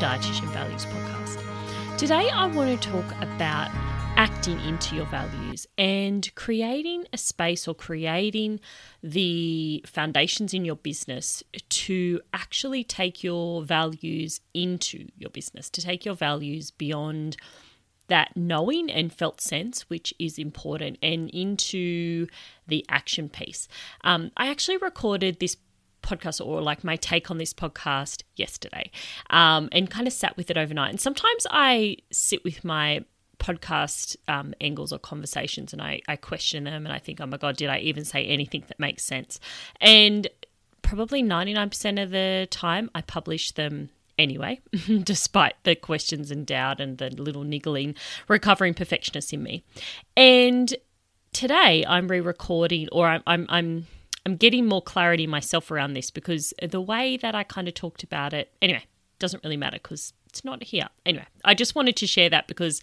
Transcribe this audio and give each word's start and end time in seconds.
Dietitian 0.00 0.48
Values 0.54 0.86
Podcast. 0.86 1.98
Today, 1.98 2.30
I 2.30 2.46
want 2.46 2.80
to 2.80 2.88
talk 2.88 3.04
about 3.20 3.70
acting 4.16 4.58
into 4.60 4.96
your 4.96 5.04
values 5.04 5.66
and 5.76 6.34
creating 6.34 7.04
a 7.12 7.18
space 7.18 7.68
or 7.68 7.74
creating 7.74 8.60
the 9.02 9.84
foundations 9.86 10.54
in 10.54 10.64
your 10.64 10.76
business 10.76 11.42
to 11.68 12.18
actually 12.32 12.82
take 12.82 13.22
your 13.22 13.62
values 13.62 14.40
into 14.54 15.06
your 15.18 15.28
business, 15.28 15.68
to 15.68 15.82
take 15.82 16.06
your 16.06 16.14
values 16.14 16.70
beyond 16.70 17.36
that 18.08 18.34
knowing 18.34 18.90
and 18.90 19.12
felt 19.12 19.42
sense, 19.42 19.82
which 19.90 20.14
is 20.18 20.38
important, 20.38 20.96
and 21.02 21.28
into 21.28 22.26
the 22.66 22.86
action 22.88 23.28
piece. 23.28 23.68
Um, 24.02 24.30
I 24.34 24.48
actually 24.48 24.78
recorded 24.78 25.40
this 25.40 25.58
podcast 26.02 26.44
or 26.44 26.62
like 26.62 26.84
my 26.84 26.96
take 26.96 27.30
on 27.30 27.38
this 27.38 27.52
podcast 27.52 28.22
yesterday 28.36 28.90
um, 29.30 29.68
and 29.72 29.90
kind 29.90 30.06
of 30.06 30.12
sat 30.12 30.36
with 30.36 30.50
it 30.50 30.56
overnight. 30.56 30.90
And 30.90 31.00
sometimes 31.00 31.46
I 31.50 31.96
sit 32.10 32.44
with 32.44 32.64
my 32.64 33.04
podcast 33.38 34.16
um, 34.28 34.54
angles 34.60 34.92
or 34.92 34.98
conversations 34.98 35.72
and 35.72 35.82
I, 35.82 36.00
I 36.06 36.16
question 36.16 36.64
them 36.64 36.86
and 36.86 36.92
I 36.94 36.98
think, 36.98 37.20
oh 37.20 37.26
my 37.26 37.38
God, 37.38 37.56
did 37.56 37.70
I 37.70 37.78
even 37.78 38.04
say 38.04 38.24
anything 38.26 38.64
that 38.68 38.78
makes 38.78 39.02
sense? 39.02 39.40
And 39.80 40.28
probably 40.82 41.22
99% 41.22 42.02
of 42.02 42.10
the 42.10 42.46
time, 42.50 42.90
I 42.94 43.00
publish 43.00 43.52
them 43.52 43.90
anyway, 44.18 44.60
despite 45.02 45.54
the 45.64 45.74
questions 45.74 46.30
and 46.30 46.46
doubt 46.46 46.80
and 46.80 46.98
the 46.98 47.10
little 47.10 47.44
niggling, 47.44 47.94
recovering 48.28 48.74
perfectionist 48.74 49.32
in 49.32 49.42
me. 49.42 49.64
And 50.16 50.74
today 51.32 51.84
I'm 51.86 52.08
re 52.08 52.20
recording 52.20 52.88
or 52.92 53.06
I'm, 53.06 53.22
I'm, 53.26 53.46
I'm 53.48 53.86
I'm 54.26 54.36
getting 54.36 54.66
more 54.66 54.82
clarity 54.82 55.26
myself 55.26 55.70
around 55.70 55.94
this 55.94 56.10
because 56.10 56.52
the 56.62 56.80
way 56.80 57.16
that 57.16 57.34
I 57.34 57.42
kind 57.42 57.68
of 57.68 57.74
talked 57.74 58.02
about 58.02 58.32
it, 58.32 58.52
anyway, 58.60 58.84
doesn't 59.18 59.42
really 59.44 59.56
matter 59.56 59.78
because 59.82 60.12
it's 60.28 60.44
not 60.44 60.62
here. 60.62 60.88
Anyway, 61.06 61.26
I 61.44 61.54
just 61.54 61.74
wanted 61.74 61.96
to 61.96 62.06
share 62.06 62.30
that 62.30 62.46
because, 62.46 62.80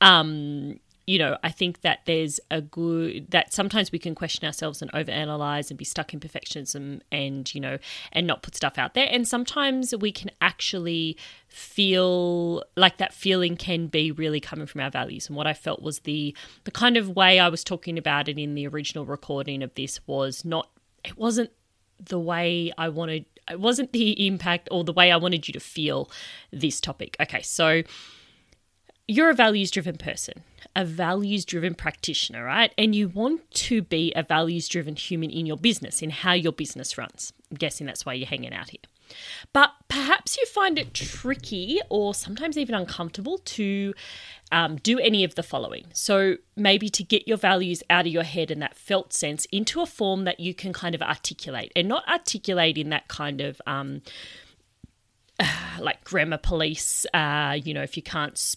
um, 0.00 0.78
you 1.06 1.20
know, 1.20 1.38
I 1.44 1.50
think 1.52 1.82
that 1.82 2.00
there's 2.04 2.40
a 2.50 2.60
good 2.60 3.30
that 3.30 3.52
sometimes 3.52 3.92
we 3.92 3.98
can 3.98 4.14
question 4.14 4.44
ourselves 4.44 4.82
and 4.82 4.90
overanalyze 4.92 5.70
and 5.70 5.78
be 5.78 5.84
stuck 5.84 6.12
in 6.12 6.18
perfectionism 6.18 7.00
and 7.12 7.52
you 7.54 7.60
know 7.60 7.78
and 8.12 8.26
not 8.26 8.42
put 8.42 8.56
stuff 8.56 8.76
out 8.76 8.94
there. 8.94 9.08
And 9.10 9.26
sometimes 9.26 9.94
we 9.94 10.10
can 10.10 10.30
actually 10.40 11.16
feel 11.48 12.64
like 12.76 12.96
that 12.96 13.14
feeling 13.14 13.56
can 13.56 13.86
be 13.86 14.10
really 14.10 14.40
coming 14.40 14.66
from 14.66 14.80
our 14.80 14.90
values. 14.90 15.28
And 15.28 15.36
what 15.36 15.46
I 15.46 15.54
felt 15.54 15.80
was 15.80 16.00
the 16.00 16.36
the 16.64 16.72
kind 16.72 16.96
of 16.96 17.10
way 17.10 17.38
I 17.38 17.48
was 17.48 17.62
talking 17.62 17.98
about 17.98 18.28
it 18.28 18.36
in 18.36 18.56
the 18.56 18.66
original 18.66 19.06
recording 19.06 19.62
of 19.62 19.72
this 19.74 20.00
was 20.08 20.44
not 20.44 20.70
it 21.04 21.16
wasn't 21.16 21.50
the 22.04 22.18
way 22.18 22.72
I 22.76 22.88
wanted 22.88 23.26
it 23.48 23.60
wasn't 23.60 23.92
the 23.92 24.26
impact 24.26 24.66
or 24.72 24.82
the 24.82 24.92
way 24.92 25.12
I 25.12 25.16
wanted 25.18 25.46
you 25.46 25.52
to 25.52 25.60
feel 25.60 26.10
this 26.50 26.80
topic. 26.80 27.16
Okay, 27.20 27.42
so 27.42 27.84
you're 29.08 29.30
a 29.30 29.34
values 29.34 29.70
driven 29.70 29.96
person, 29.96 30.42
a 30.74 30.84
values 30.84 31.44
driven 31.44 31.74
practitioner, 31.74 32.44
right? 32.44 32.72
And 32.76 32.94
you 32.94 33.08
want 33.08 33.48
to 33.52 33.82
be 33.82 34.12
a 34.16 34.22
values 34.22 34.68
driven 34.68 34.96
human 34.96 35.30
in 35.30 35.46
your 35.46 35.56
business, 35.56 36.02
in 36.02 36.10
how 36.10 36.32
your 36.32 36.52
business 36.52 36.98
runs. 36.98 37.32
I'm 37.50 37.56
guessing 37.56 37.86
that's 37.86 38.04
why 38.04 38.14
you're 38.14 38.26
hanging 38.26 38.52
out 38.52 38.70
here. 38.70 38.80
But 39.52 39.70
perhaps 39.86 40.36
you 40.36 40.44
find 40.46 40.78
it 40.78 40.92
tricky 40.92 41.80
or 41.88 42.12
sometimes 42.12 42.58
even 42.58 42.74
uncomfortable 42.74 43.38
to 43.38 43.94
um, 44.50 44.76
do 44.76 44.98
any 44.98 45.22
of 45.22 45.36
the 45.36 45.44
following. 45.44 45.86
So, 45.92 46.36
maybe 46.56 46.88
to 46.88 47.04
get 47.04 47.28
your 47.28 47.36
values 47.36 47.84
out 47.88 48.06
of 48.06 48.12
your 48.12 48.24
head 48.24 48.50
and 48.50 48.60
that 48.62 48.74
felt 48.74 49.12
sense 49.12 49.44
into 49.46 49.80
a 49.80 49.86
form 49.86 50.24
that 50.24 50.40
you 50.40 50.54
can 50.54 50.72
kind 50.72 50.96
of 50.96 51.02
articulate 51.02 51.70
and 51.76 51.86
not 51.86 52.08
articulate 52.08 52.76
in 52.76 52.90
that 52.90 53.06
kind 53.06 53.40
of 53.40 53.62
um, 53.66 54.02
like 55.78 56.02
grammar 56.02 56.38
police, 56.38 57.06
uh, 57.14 57.56
you 57.62 57.74
know, 57.74 57.82
if 57.82 57.96
you 57.96 58.02
can't 58.02 58.56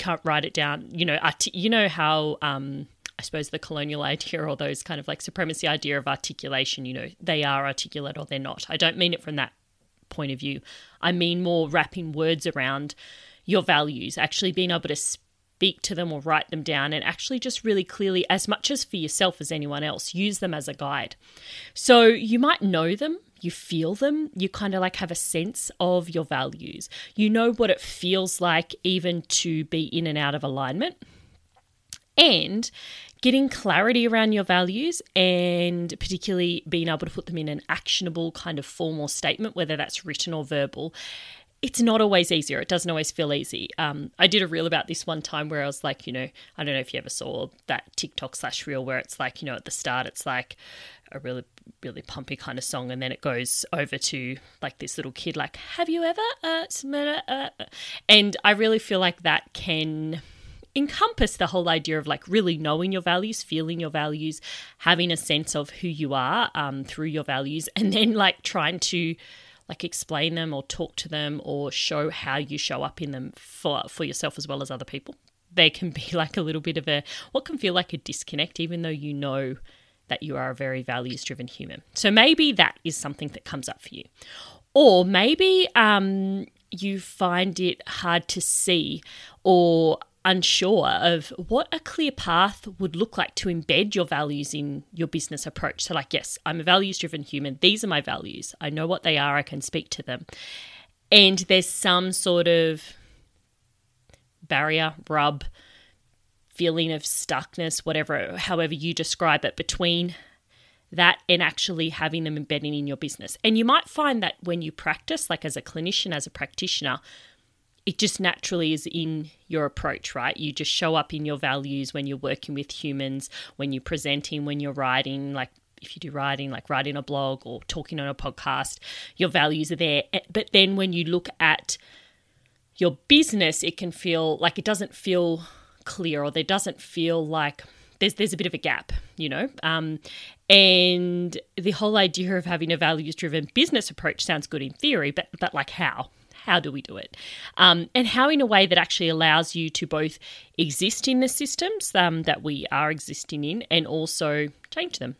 can't 0.00 0.20
write 0.24 0.44
it 0.44 0.54
down. 0.54 0.88
You 0.90 1.04
know, 1.04 1.16
arti- 1.16 1.52
you 1.52 1.68
know 1.68 1.88
how 1.88 2.38
um, 2.42 2.88
I 3.18 3.22
suppose 3.22 3.50
the 3.50 3.58
colonial 3.58 4.02
idea 4.02 4.42
or 4.42 4.56
those 4.56 4.82
kind 4.82 4.98
of 4.98 5.06
like 5.06 5.20
supremacy 5.20 5.68
idea 5.68 5.98
of 5.98 6.08
articulation. 6.08 6.86
You 6.86 6.94
know, 6.94 7.08
they 7.20 7.44
are 7.44 7.66
articulate 7.66 8.16
or 8.16 8.24
they're 8.24 8.38
not. 8.38 8.64
I 8.68 8.78
don't 8.78 8.96
mean 8.96 9.12
it 9.12 9.22
from 9.22 9.36
that 9.36 9.52
point 10.08 10.32
of 10.32 10.40
view. 10.40 10.60
I 11.02 11.12
mean 11.12 11.42
more 11.42 11.68
wrapping 11.68 12.12
words 12.12 12.46
around 12.46 12.94
your 13.44 13.62
values, 13.62 14.16
actually 14.16 14.52
being 14.52 14.70
able 14.70 14.88
to 14.88 14.96
speak 15.60 15.82
to 15.82 15.94
them 15.94 16.10
or 16.10 16.20
write 16.20 16.48
them 16.48 16.62
down 16.62 16.94
and 16.94 17.04
actually 17.04 17.38
just 17.38 17.64
really 17.64 17.84
clearly, 17.84 18.24
as 18.30 18.48
much 18.48 18.70
as 18.70 18.82
for 18.82 18.96
yourself 18.96 19.42
as 19.42 19.52
anyone 19.52 19.82
else, 19.82 20.14
use 20.14 20.38
them 20.38 20.54
as 20.54 20.68
a 20.68 20.72
guide. 20.72 21.16
So 21.74 22.04
you 22.06 22.38
might 22.38 22.62
know 22.62 22.96
them, 22.96 23.18
you 23.42 23.50
feel 23.50 23.94
them, 23.94 24.30
you 24.34 24.48
kind 24.48 24.74
of 24.74 24.80
like 24.80 24.96
have 24.96 25.10
a 25.10 25.14
sense 25.14 25.70
of 25.78 26.08
your 26.08 26.24
values. 26.24 26.88
You 27.14 27.28
know 27.28 27.52
what 27.52 27.68
it 27.68 27.78
feels 27.78 28.40
like 28.40 28.74
even 28.84 29.20
to 29.40 29.64
be 29.66 29.82
in 29.82 30.06
and 30.06 30.16
out 30.16 30.34
of 30.34 30.42
alignment. 30.42 30.96
And 32.16 32.70
getting 33.20 33.50
clarity 33.50 34.08
around 34.08 34.32
your 34.32 34.44
values 34.44 35.02
and 35.14 35.90
particularly 36.00 36.64
being 36.68 36.88
able 36.88 36.98
to 37.00 37.10
put 37.10 37.26
them 37.26 37.36
in 37.36 37.48
an 37.48 37.60
actionable 37.68 38.32
kind 38.32 38.58
of 38.58 38.64
formal 38.64 39.08
statement, 39.08 39.54
whether 39.54 39.76
that's 39.76 40.06
written 40.06 40.32
or 40.32 40.42
verbal, 40.42 40.94
it's 41.62 41.80
not 41.80 42.00
always 42.00 42.32
easier. 42.32 42.58
It 42.60 42.68
doesn't 42.68 42.90
always 42.90 43.10
feel 43.10 43.32
easy. 43.34 43.68
Um, 43.76 44.10
I 44.18 44.26
did 44.26 44.42
a 44.42 44.46
reel 44.46 44.66
about 44.66 44.86
this 44.86 45.06
one 45.06 45.20
time 45.20 45.48
where 45.48 45.62
I 45.62 45.66
was 45.66 45.84
like, 45.84 46.06
you 46.06 46.12
know, 46.12 46.28
I 46.56 46.64
don't 46.64 46.74
know 46.74 46.80
if 46.80 46.94
you 46.94 46.98
ever 46.98 47.10
saw 47.10 47.48
that 47.66 47.84
TikTok 47.96 48.34
slash 48.34 48.66
reel 48.66 48.84
where 48.84 48.98
it's 48.98 49.20
like, 49.20 49.42
you 49.42 49.46
know, 49.46 49.54
at 49.54 49.66
the 49.66 49.70
start, 49.70 50.06
it's 50.06 50.24
like 50.24 50.56
a 51.12 51.18
really, 51.18 51.44
really 51.82 52.02
pumpy 52.02 52.38
kind 52.38 52.56
of 52.56 52.64
song, 52.64 52.90
and 52.90 53.02
then 53.02 53.12
it 53.12 53.20
goes 53.20 53.66
over 53.72 53.98
to 53.98 54.36
like 54.62 54.78
this 54.78 54.96
little 54.96 55.12
kid, 55.12 55.36
like, 55.36 55.56
have 55.56 55.88
you 55.88 56.02
ever? 56.02 56.20
Uh, 56.42 56.64
uh, 57.28 57.48
and 58.08 58.36
I 58.42 58.52
really 58.52 58.78
feel 58.78 59.00
like 59.00 59.22
that 59.22 59.52
can 59.52 60.22
encompass 60.74 61.36
the 61.36 61.48
whole 61.48 61.68
idea 61.68 61.98
of 61.98 62.06
like 62.06 62.26
really 62.28 62.56
knowing 62.56 62.92
your 62.92 63.02
values, 63.02 63.42
feeling 63.42 63.80
your 63.80 63.90
values, 63.90 64.40
having 64.78 65.10
a 65.10 65.16
sense 65.16 65.56
of 65.56 65.70
who 65.70 65.88
you 65.88 66.14
are 66.14 66.50
um, 66.54 66.84
through 66.84 67.06
your 67.06 67.24
values, 67.24 67.68
and 67.76 67.92
then 67.92 68.14
like 68.14 68.42
trying 68.42 68.78
to 68.78 69.14
like 69.70 69.84
explain 69.84 70.34
them 70.34 70.52
or 70.52 70.64
talk 70.64 70.96
to 70.96 71.08
them 71.08 71.40
or 71.44 71.70
show 71.70 72.10
how 72.10 72.36
you 72.36 72.58
show 72.58 72.82
up 72.82 73.00
in 73.00 73.12
them 73.12 73.32
for 73.36 73.84
for 73.88 74.02
yourself 74.02 74.36
as 74.36 74.48
well 74.48 74.62
as 74.62 74.70
other 74.70 74.84
people. 74.84 75.14
They 75.54 75.70
can 75.70 75.90
be 75.90 76.08
like 76.12 76.36
a 76.36 76.42
little 76.42 76.60
bit 76.60 76.76
of 76.76 76.88
a 76.88 77.04
what 77.30 77.44
can 77.44 77.56
feel 77.56 77.72
like 77.72 77.92
a 77.92 77.98
disconnect 77.98 78.58
even 78.58 78.82
though 78.82 78.88
you 78.88 79.14
know 79.14 79.56
that 80.08 80.24
you 80.24 80.36
are 80.36 80.50
a 80.50 80.54
very 80.56 80.82
values 80.82 81.22
driven 81.22 81.46
human. 81.46 81.82
So 81.94 82.10
maybe 82.10 82.50
that 82.50 82.80
is 82.82 82.96
something 82.96 83.28
that 83.28 83.44
comes 83.44 83.68
up 83.68 83.80
for 83.80 83.94
you. 83.94 84.02
Or 84.74 85.04
maybe 85.04 85.68
um, 85.76 86.46
you 86.72 86.98
find 86.98 87.60
it 87.60 87.80
hard 87.86 88.26
to 88.28 88.40
see 88.40 89.02
or 89.44 89.98
unsure 90.24 90.88
of 90.88 91.32
what 91.36 91.68
a 91.72 91.80
clear 91.80 92.12
path 92.12 92.66
would 92.78 92.94
look 92.94 93.16
like 93.16 93.34
to 93.36 93.48
embed 93.48 93.94
your 93.94 94.04
values 94.04 94.52
in 94.52 94.84
your 94.92 95.08
business 95.08 95.46
approach. 95.46 95.84
So, 95.84 95.94
like, 95.94 96.12
yes, 96.12 96.38
I'm 96.44 96.60
a 96.60 96.64
values 96.64 96.98
driven 96.98 97.22
human. 97.22 97.58
These 97.60 97.84
are 97.84 97.88
my 97.88 98.00
values. 98.00 98.54
I 98.60 98.70
know 98.70 98.86
what 98.86 99.02
they 99.02 99.16
are. 99.16 99.36
I 99.36 99.42
can 99.42 99.60
speak 99.60 99.88
to 99.90 100.02
them. 100.02 100.26
And 101.10 101.38
there's 101.40 101.68
some 101.68 102.12
sort 102.12 102.48
of 102.48 102.82
barrier, 104.42 104.94
rub, 105.08 105.44
feeling 106.48 106.92
of 106.92 107.02
stuckness, 107.02 107.80
whatever, 107.80 108.36
however 108.36 108.74
you 108.74 108.92
describe 108.92 109.44
it, 109.44 109.56
between 109.56 110.14
that 110.92 111.22
and 111.28 111.42
actually 111.42 111.88
having 111.90 112.24
them 112.24 112.36
embedding 112.36 112.74
in 112.74 112.86
your 112.86 112.96
business. 112.96 113.38
And 113.42 113.56
you 113.56 113.64
might 113.64 113.88
find 113.88 114.22
that 114.22 114.34
when 114.42 114.60
you 114.60 114.72
practice, 114.72 115.30
like 115.30 115.44
as 115.44 115.56
a 115.56 115.62
clinician, 115.62 116.14
as 116.14 116.26
a 116.26 116.30
practitioner, 116.30 116.98
it 117.86 117.98
just 117.98 118.20
naturally 118.20 118.72
is 118.72 118.86
in 118.90 119.30
your 119.48 119.64
approach, 119.64 120.14
right? 120.14 120.36
You 120.36 120.52
just 120.52 120.70
show 120.70 120.94
up 120.94 121.14
in 121.14 121.24
your 121.24 121.38
values 121.38 121.94
when 121.94 122.06
you're 122.06 122.16
working 122.18 122.54
with 122.54 122.70
humans, 122.70 123.30
when 123.56 123.72
you're 123.72 123.80
presenting, 123.80 124.44
when 124.44 124.60
you're 124.60 124.72
writing, 124.72 125.32
like 125.32 125.50
if 125.80 125.96
you 125.96 126.00
do 126.00 126.10
writing, 126.10 126.50
like 126.50 126.68
writing 126.68 126.96
a 126.96 127.02
blog 127.02 127.42
or 127.44 127.60
talking 127.68 127.98
on 127.98 128.06
a 128.06 128.14
podcast, 128.14 128.78
your 129.16 129.28
values 129.28 129.72
are 129.72 129.76
there. 129.76 130.04
Eh, 130.12 130.20
but 130.32 130.50
then 130.52 130.76
when 130.76 130.92
you 130.92 131.04
look 131.04 131.28
at 131.38 131.78
your 132.76 132.98
business, 133.08 133.62
it 133.62 133.76
can 133.76 133.90
feel 133.90 134.36
like 134.38 134.58
it 134.58 134.64
doesn't 134.64 134.94
feel 134.94 135.42
clear 135.84 136.22
or 136.22 136.30
there 136.30 136.42
doesn't 136.42 136.80
feel 136.80 137.26
like 137.26 137.62
there's 137.98 138.14
there's 138.14 138.32
a 138.32 138.36
bit 138.36 138.46
of 138.46 138.54
a 138.54 138.58
gap, 138.58 138.92
you 139.16 139.28
know. 139.28 139.48
Um, 139.62 140.00
and 140.48 141.38
the 141.56 141.70
whole 141.70 141.96
idea 141.96 142.36
of 142.36 142.44
having 142.44 142.72
a 142.72 142.76
values 142.76 143.14
driven 143.14 143.48
business 143.54 143.90
approach 143.90 144.24
sounds 144.24 144.46
good 144.46 144.62
in 144.62 144.72
theory, 144.72 145.10
but 145.10 145.28
but 145.38 145.54
like 145.54 145.70
how? 145.70 146.10
How 146.50 146.58
do 146.58 146.72
we 146.72 146.82
do 146.82 146.96
it? 146.96 147.16
Um, 147.56 147.88
and 147.94 148.08
how 148.08 148.28
in 148.28 148.40
a 148.40 148.46
way 148.46 148.66
that 148.66 148.76
actually 148.76 149.08
allows 149.08 149.54
you 149.54 149.70
to 149.70 149.86
both 149.86 150.18
exist 150.58 151.06
in 151.06 151.20
the 151.20 151.28
systems 151.28 151.94
um, 151.94 152.24
that 152.24 152.42
we 152.42 152.66
are 152.72 152.90
existing 152.90 153.44
in 153.44 153.62
and 153.70 153.86
also 153.86 154.48
change 154.68 154.98
them. 154.98 155.14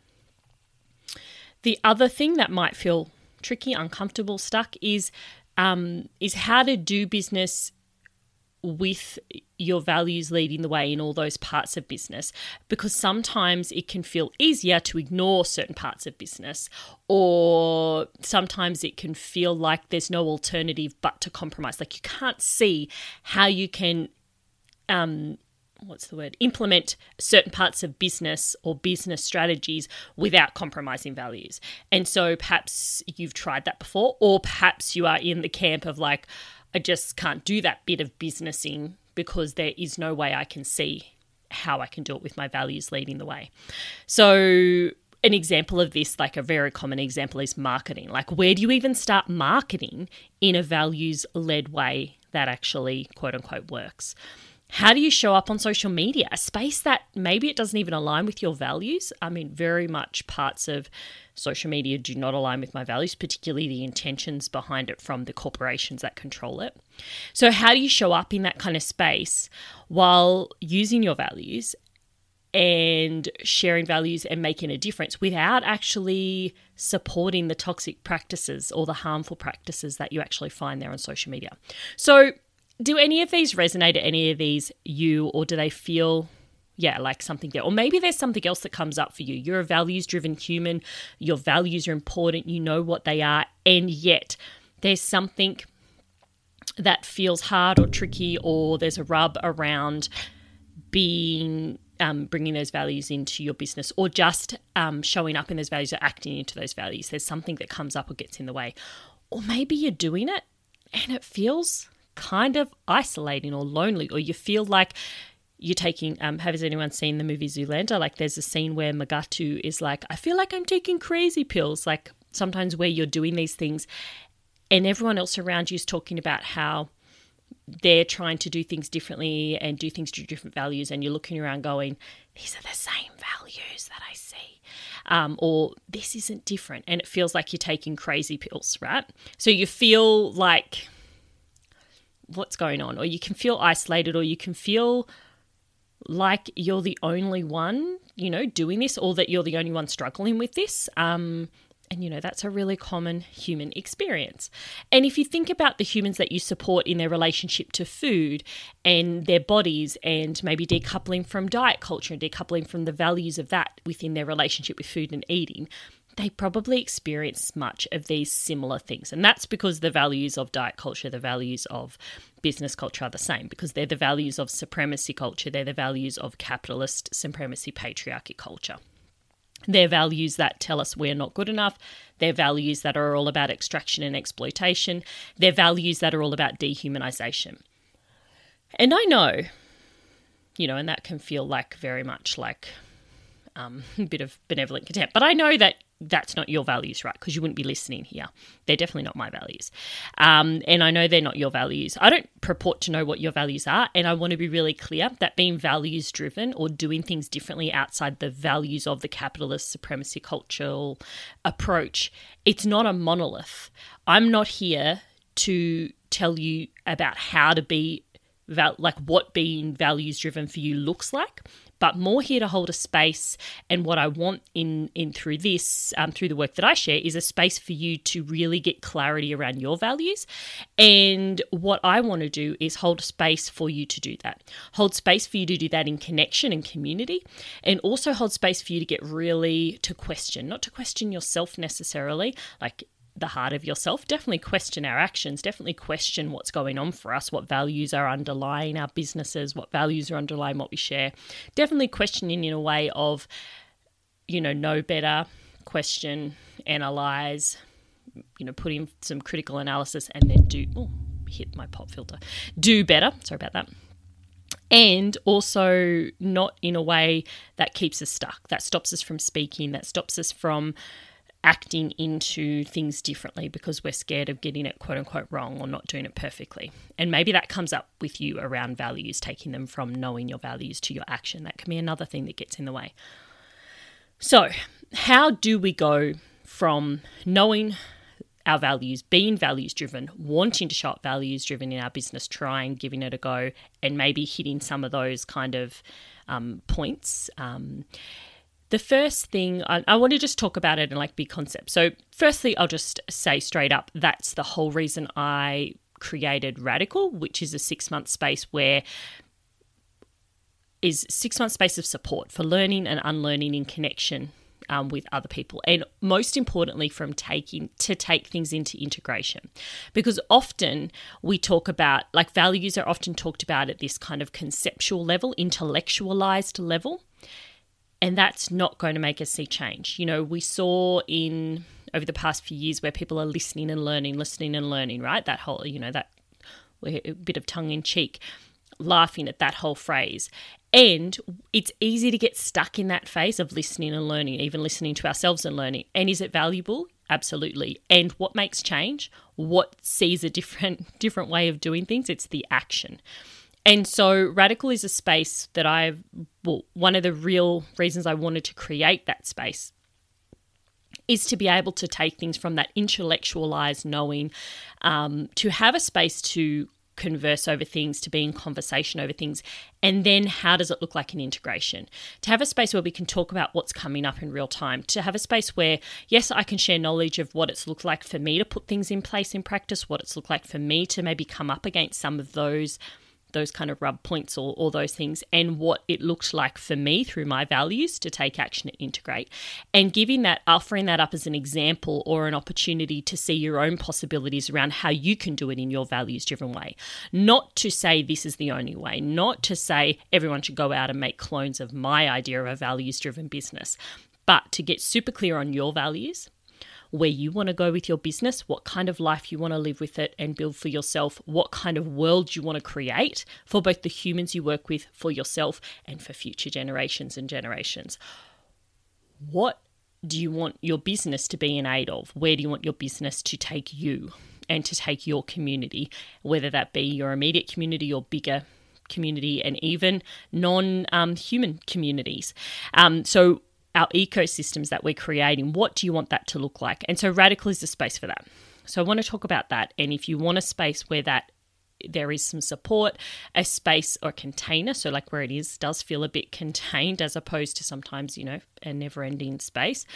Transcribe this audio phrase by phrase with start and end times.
[1.62, 3.10] The other thing that might feel
[3.42, 5.12] tricky, uncomfortable, stuck is
[5.56, 7.70] um, is how to do business
[8.62, 9.18] with
[9.58, 12.32] your values leading the way in all those parts of business.
[12.68, 16.68] Because sometimes it can feel easier to ignore certain parts of business
[17.08, 21.80] or sometimes it can feel like there's no alternative but to compromise.
[21.80, 22.88] Like you can't see
[23.22, 24.08] how you can
[24.88, 25.38] um
[25.86, 31.60] what's the word implement certain parts of business or business strategies without compromising values.
[31.90, 35.98] And so perhaps you've tried that before or perhaps you are in the camp of
[35.98, 36.26] like
[36.74, 40.64] I just can't do that bit of businessing because there is no way I can
[40.64, 41.14] see
[41.50, 43.50] how I can do it with my values leading the way.
[44.06, 44.90] So,
[45.22, 48.08] an example of this, like a very common example, is marketing.
[48.08, 50.08] Like, where do you even start marketing
[50.40, 54.14] in a values led way that actually, quote unquote, works?
[54.72, 56.28] How do you show up on social media?
[56.30, 59.12] A space that maybe it doesn't even align with your values.
[59.20, 60.88] I mean, very much parts of
[61.34, 65.32] social media do not align with my values, particularly the intentions behind it from the
[65.32, 66.76] corporations that control it.
[67.32, 69.50] So, how do you show up in that kind of space
[69.88, 71.74] while using your values
[72.52, 78.92] and sharing values and making a difference without actually supporting the toxic practices or the
[78.92, 81.56] harmful practices that you actually find there on social media?
[81.96, 82.32] So,
[82.82, 86.28] do any of these resonate to any of these you, or do they feel,
[86.76, 87.62] yeah, like something there?
[87.62, 89.34] Or maybe there's something else that comes up for you.
[89.34, 90.82] You're a values driven human,
[91.18, 94.36] your values are important, you know what they are, and yet
[94.80, 95.58] there's something
[96.78, 100.08] that feels hard or tricky, or there's a rub around
[100.90, 105.68] being um, bringing those values into your business or just um, showing up in those
[105.68, 107.10] values or acting into those values.
[107.10, 108.74] There's something that comes up or gets in the way.
[109.28, 110.44] Or maybe you're doing it
[110.92, 114.94] and it feels kind of isolating or lonely, or you feel like
[115.62, 117.98] you're taking um has anyone seen the movie Zoolander?
[117.98, 121.86] Like there's a scene where Mugatu is like, I feel like I'm taking crazy pills,
[121.86, 123.86] like sometimes where you're doing these things
[124.70, 126.88] and everyone else around you is talking about how
[127.82, 131.40] they're trying to do things differently and do things to different values and you're looking
[131.40, 131.96] around going,
[132.34, 134.36] These are the same values that I see.
[135.06, 139.04] Um, or this isn't different and it feels like you're taking crazy pills, right?
[139.38, 140.88] So you feel like
[142.34, 145.08] what's going on, or you can feel isolated, or you can feel
[146.08, 149.86] like you're the only one, you know, doing this, or that you're the only one
[149.86, 150.88] struggling with this.
[150.96, 151.48] Um,
[151.92, 154.48] and, you know, that's a really common human experience.
[154.92, 158.44] And if you think about the humans that you support in their relationship to food
[158.84, 163.48] and their bodies, and maybe decoupling from diet culture and decoupling from the values of
[163.48, 165.68] that within their relationship with food and eating,
[166.20, 169.12] they probably experience much of these similar things.
[169.12, 171.96] And that's because the values of diet culture, the values of
[172.42, 176.18] business culture are the same, because they're the values of supremacy culture, they're the values
[176.18, 178.76] of capitalist supremacy patriarchy culture.
[179.66, 181.78] They're values that tell us we're not good enough.
[182.18, 185.02] They're values that are all about extraction and exploitation.
[185.38, 187.60] They're values that are all about dehumanization.
[188.74, 189.40] And I know,
[190.56, 192.68] you know, and that can feel like very much like
[193.56, 195.14] um, a bit of benevolent contempt.
[195.14, 197.14] But I know that that's not your values, right?
[197.14, 198.26] Because you wouldn't be listening here.
[198.66, 199.70] They're definitely not my values.
[200.18, 201.98] Um, and I know they're not your values.
[202.00, 203.88] I don't purport to know what your values are.
[203.94, 207.72] And I want to be really clear that being values driven or doing things differently
[207.72, 210.98] outside the values of the capitalist supremacy cultural
[211.44, 212.12] approach,
[212.44, 213.70] it's not a monolith.
[214.06, 215.02] I'm not here
[215.36, 218.04] to tell you about how to be
[218.48, 221.42] like what being values driven for you looks like
[221.80, 223.36] but more here to hold a space.
[223.68, 226.98] And what I want in in through this, um, through the work that I share,
[226.98, 230.26] is a space for you to really get clarity around your values.
[230.78, 234.44] And what I want to do is hold space for you to do that.
[234.74, 237.24] Hold space for you to do that in connection and community,
[237.64, 241.58] and also hold space for you to get really to question, not to question yourself
[241.58, 242.84] necessarily, like
[243.20, 244.06] the heart of yourself.
[244.06, 248.78] Definitely question our actions, definitely question what's going on for us, what values are underlying
[248.78, 251.12] our businesses, what values are underlying what we share.
[251.54, 253.28] Definitely questioning in a way of,
[254.26, 255.26] you know, know better,
[255.64, 256.34] question,
[256.66, 257.56] analyze,
[258.38, 260.90] you know, put in some critical analysis and then do, oh,
[261.28, 262.18] hit my pop filter,
[262.58, 263.12] do better.
[263.22, 263.68] Sorry about that
[264.70, 267.24] and also not in a way
[267.56, 270.74] that keeps us stuck, that stops us from speaking, that stops us from
[271.42, 275.86] acting into things differently because we're scared of getting it quote unquote wrong or not
[275.86, 276.70] doing it perfectly.
[276.98, 280.80] And maybe that comes up with you around values, taking them from knowing your values
[280.82, 281.44] to your action.
[281.44, 282.92] That can be another thing that gets in the way.
[284.18, 284.48] So,
[284.92, 286.12] how do we go
[286.44, 287.74] from knowing
[288.44, 292.74] our values, being values driven, wanting to show up values driven in our business, trying,
[292.74, 293.50] giving it a go,
[293.82, 295.82] and maybe hitting some of those kind of
[296.28, 297.30] um, points?
[297.38, 297.84] Um,
[298.70, 301.72] the first thing I, I, want to just talk about it in like big concepts.
[301.72, 307.42] So, firstly, I'll just say straight up that's the whole reason I created Radical, which
[307.42, 308.82] is a six month space where
[310.82, 314.32] is six month space of support for learning and unlearning in connection
[314.68, 319.50] um, with other people and most importantly from taking to take things into integration
[319.92, 320.90] because often
[321.22, 325.34] we talk about like values are often talked about at this kind of conceptual level
[325.36, 327.02] intellectualized level
[328.02, 329.98] and that's not going to make us see change.
[329.98, 333.84] You know, we saw in over the past few years where people are listening and
[333.84, 335.24] learning, listening and learning, right?
[335.24, 336.08] That whole, you know, that
[337.24, 338.20] bit of tongue in cheek,
[338.78, 340.30] laughing at that whole phrase.
[340.72, 341.18] And
[341.52, 345.06] it's easy to get stuck in that phase of listening and learning, even listening to
[345.06, 345.84] ourselves and learning.
[345.94, 346.86] And is it valuable?
[347.08, 347.80] Absolutely.
[347.90, 349.10] And what makes change?
[349.34, 352.08] What sees a different different way of doing things?
[352.08, 353.00] It's the action.
[353.64, 356.02] And so Radical is a space that I've,
[356.44, 359.72] well, one of the real reasons I wanted to create that space
[361.06, 364.30] is to be able to take things from that intellectualized knowing
[364.82, 369.42] um, to have a space to converse over things, to be in conversation over things,
[369.82, 371.88] and then how does it look like in integration?
[372.20, 374.82] To have a space where we can talk about what's coming up in real time,
[374.84, 378.04] to have a space where, yes, I can share knowledge of what it's looked like
[378.04, 380.86] for me to put things in place in practice, what it's looked like for me
[380.86, 382.78] to maybe come up against some of those
[383.32, 386.76] those kind of rub points or, all those things and what it looked like for
[386.76, 389.30] me through my values to take action and integrate.
[389.72, 393.60] And giving that offering that up as an example or an opportunity to see your
[393.60, 396.76] own possibilities around how you can do it in your values driven way.
[397.12, 400.90] Not to say this is the only way not to say everyone should go out
[400.90, 403.76] and make clones of my idea of a values driven business
[404.26, 406.30] but to get super clear on your values
[406.90, 409.58] where you want to go with your business, what kind of life you want to
[409.58, 413.24] live with it and build for yourself, what kind of world you want to create
[413.46, 417.98] for both the humans you work with, for yourself, and for future generations and generations.
[419.30, 419.60] What
[420.06, 422.10] do you want your business to be in aid of?
[422.14, 424.10] Where do you want your business to take you
[424.48, 425.90] and to take your community,
[426.22, 428.42] whether that be your immediate community or bigger
[428.88, 432.34] community and even non um, human communities?
[432.74, 433.42] Um, so,
[433.80, 435.54] our ecosystems that we're creating.
[435.54, 436.84] What do you want that to look like?
[436.86, 438.26] And so radical is the space for that.
[438.66, 439.72] So I want to talk about that.
[439.78, 441.32] And if you want a space where that
[441.88, 442.98] there is some support,
[443.34, 447.00] a space or a container, so like where it is does feel a bit contained
[447.00, 449.86] as opposed to sometimes, you know, a never ending space,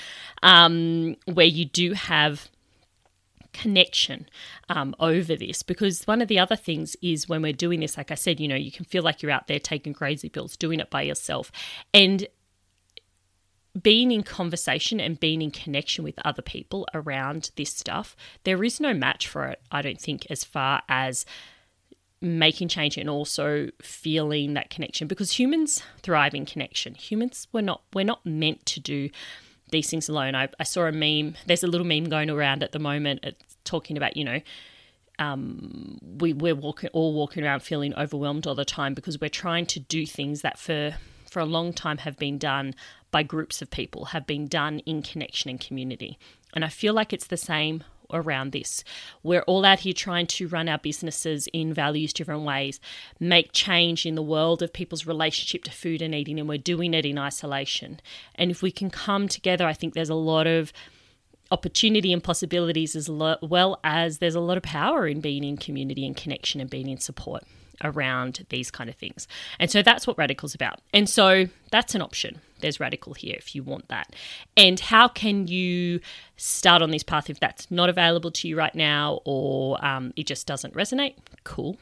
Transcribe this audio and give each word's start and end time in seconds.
um, 0.43 1.17
where 1.27 1.45
you 1.45 1.67
do 1.67 1.93
have 1.93 2.49
connection 3.53 4.27
um, 4.71 4.97
over 4.99 5.37
this 5.37 5.63
because 5.63 6.05
one 6.07 6.23
of 6.23 6.27
the 6.27 6.39
other 6.39 6.57
things 6.57 6.97
is 7.03 7.29
when 7.29 7.41
we're 7.41 7.53
doing 7.53 7.79
this 7.79 7.97
like 7.97 8.11
i 8.11 8.17
said 8.17 8.41
you 8.41 8.49
know 8.49 8.57
you 8.57 8.73
can 8.73 8.85
feel 8.85 9.05
like 9.05 9.23
you're 9.23 9.31
out 9.31 9.47
there 9.47 9.61
taking 9.61 9.95
crazy 9.95 10.29
pills 10.29 10.57
doing 10.57 10.81
it 10.81 10.91
by 10.91 11.03
yourself 11.03 11.53
and 11.95 12.27
being 13.81 14.13
in 14.13 14.23
conversation 14.23 15.01
and 15.01 15.19
being 15.19 15.43
in 15.43 15.51
connection 15.51 16.05
with 16.05 16.15
other 16.25 16.43
people 16.43 16.87
around 16.95 17.51
this 17.57 17.71
stuff, 17.71 18.17
there 18.45 18.63
is 18.63 18.81
no 18.81 18.95
match 18.95 19.27
for 19.27 19.47
it, 19.47 19.61
I 19.71 19.83
don't 19.83 20.01
think, 20.01 20.27
as 20.31 20.45
far 20.45 20.83
as 20.89 21.27
making 22.21 22.69
change 22.69 22.97
and 22.97 23.11
also 23.11 23.69
feeling 23.83 24.55
that 24.55 24.71
connection 24.71 25.07
because 25.07 25.39
humans 25.39 25.83
thrive 26.03 26.35
in 26.35 26.47
connection. 26.47 26.95
Humans 26.95 27.49
we're 27.53 27.61
not 27.61 27.83
we're 27.93 28.05
not 28.05 28.25
meant 28.25 28.65
to 28.67 28.81
do 28.81 29.11
these 29.71 29.91
things 29.91 30.09
alone. 30.09 30.35
I, 30.35 30.49
I 30.59 30.63
saw 30.63 30.87
a 30.87 30.93
meme, 30.93 31.35
there's 31.47 31.63
a 31.63 31.67
little 31.67 31.87
meme 31.87 32.05
going 32.05 32.31
around 32.31 32.63
at 32.63 32.73
the 32.73 32.79
moment 32.79 33.21
it's 33.23 33.57
talking 33.65 33.97
about, 33.97 34.17
you 34.17 34.25
know, 34.25 34.41
um, 35.19 35.99
we, 36.03 36.33
we're 36.33 36.55
walking 36.55 36.91
all 36.93 37.13
walking 37.13 37.45
around 37.45 37.61
feeling 37.61 37.95
overwhelmed 37.95 38.47
all 38.47 38.55
the 38.55 38.65
time 38.65 38.95
because 38.95 39.21
we're 39.21 39.29
trying 39.29 39.67
to 39.67 39.81
do 39.81 40.07
things 40.07 40.43
that 40.43 40.59
for 40.59 40.95
for 41.31 41.41
a 41.41 41.45
long 41.45 41.73
time 41.73 41.99
have 41.99 42.17
been 42.17 42.39
done 42.39 42.75
by 43.15 43.23
groups 43.23 43.63
of 43.63 43.71
people, 43.71 44.07
have 44.07 44.27
been 44.27 44.49
done 44.49 44.81
in 44.81 45.01
connection 45.01 45.49
and 45.49 45.61
community. 45.61 46.19
And 46.53 46.65
I 46.65 46.69
feel 46.69 46.93
like 46.93 47.13
it's 47.13 47.29
the 47.29 47.37
same 47.37 47.85
around 48.13 48.51
this. 48.51 48.83
We're 49.23 49.43
all 49.43 49.65
out 49.65 49.79
here 49.79 49.93
trying 49.93 50.27
to 50.27 50.49
run 50.49 50.69
our 50.69 50.79
businesses 50.79 51.47
in 51.53 51.73
values 51.73 52.13
different 52.13 52.43
ways, 52.43 52.81
make 53.21 53.53
change 53.53 54.05
in 54.05 54.17
the 54.17 54.23
world 54.23 54.63
of 54.63 54.73
people's 54.73 55.07
relationship 55.07 55.63
to 55.63 55.71
food 55.71 56.03
and 56.03 56.13
eating, 56.13 56.41
and 56.41 56.49
we're 56.49 56.59
doing 56.59 56.93
it 56.93 57.07
in 57.07 57.17
isolation. 57.17 58.01
And 58.35 58.51
if 58.51 58.63
we 58.63 58.73
can 58.73 58.91
come 58.91 59.29
together, 59.29 59.65
I 59.65 59.75
think 59.75 59.95
there's 59.95 60.11
a 60.11 60.17
lot 60.17 60.49
of 60.49 60.73
opportunity 61.53 62.13
and 62.13 62.25
possibilities 62.25 62.97
as 62.97 63.09
well 63.09 63.79
as 63.85 64.19
there's 64.19 64.35
a 64.35 64.41
lot 64.41 64.57
of 64.57 64.65
power 64.65 65.07
in 65.07 65.21
being 65.21 65.45
in 65.45 65.57
community 65.57 66.05
and 66.05 66.17
connection 66.17 66.61
and 66.61 66.69
being 66.69 66.89
in 66.89 66.99
support 66.99 67.45
around 67.83 68.47
these 68.49 68.71
kind 68.71 68.89
of 68.89 68.97
things. 68.97 69.27
And 69.59 69.71
so 69.71 69.83
that's 69.83 70.07
what 70.07 70.19
Radical's 70.19 70.55
about. 70.55 70.81
And 70.93 71.09
so 71.09 71.47
that's 71.71 71.95
an 71.95 72.03
option. 72.03 72.41
There's 72.61 72.81
Radical 72.81 73.15
here 73.15 73.35
if 73.37 73.55
you 73.55 73.63
want 73.63 73.89
that. 73.89 74.15
And 74.57 74.79
how 74.81 75.09
can 75.09 75.49
you 75.49 76.01
start 76.37 76.83
on 76.83 76.91
this 76.91 77.03
path 77.03 77.29
if 77.29 77.41
that's 77.41 77.71
not 77.71 77.89
available 77.89 78.31
to 78.33 78.49
you 78.49 78.57
right 78.57 78.75
now 78.75 79.21
or 79.25 79.85
um, 79.85 80.13
it 80.17 80.27
just 80.27 80.47
doesn't 80.47 80.75
resonate? 80.75 81.17
Cool. 81.45 81.77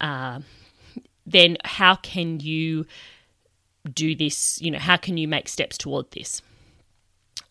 Uh, 0.00 0.40
then 1.26 1.56
how 1.64 1.96
can 1.96 2.40
you 2.40 2.86
do 3.92 4.14
this? 4.14 4.60
You 4.60 4.70
know, 4.70 4.78
how 4.78 4.96
can 4.96 5.16
you 5.16 5.28
make 5.28 5.48
steps 5.48 5.76
toward 5.76 6.10
this? 6.12 6.42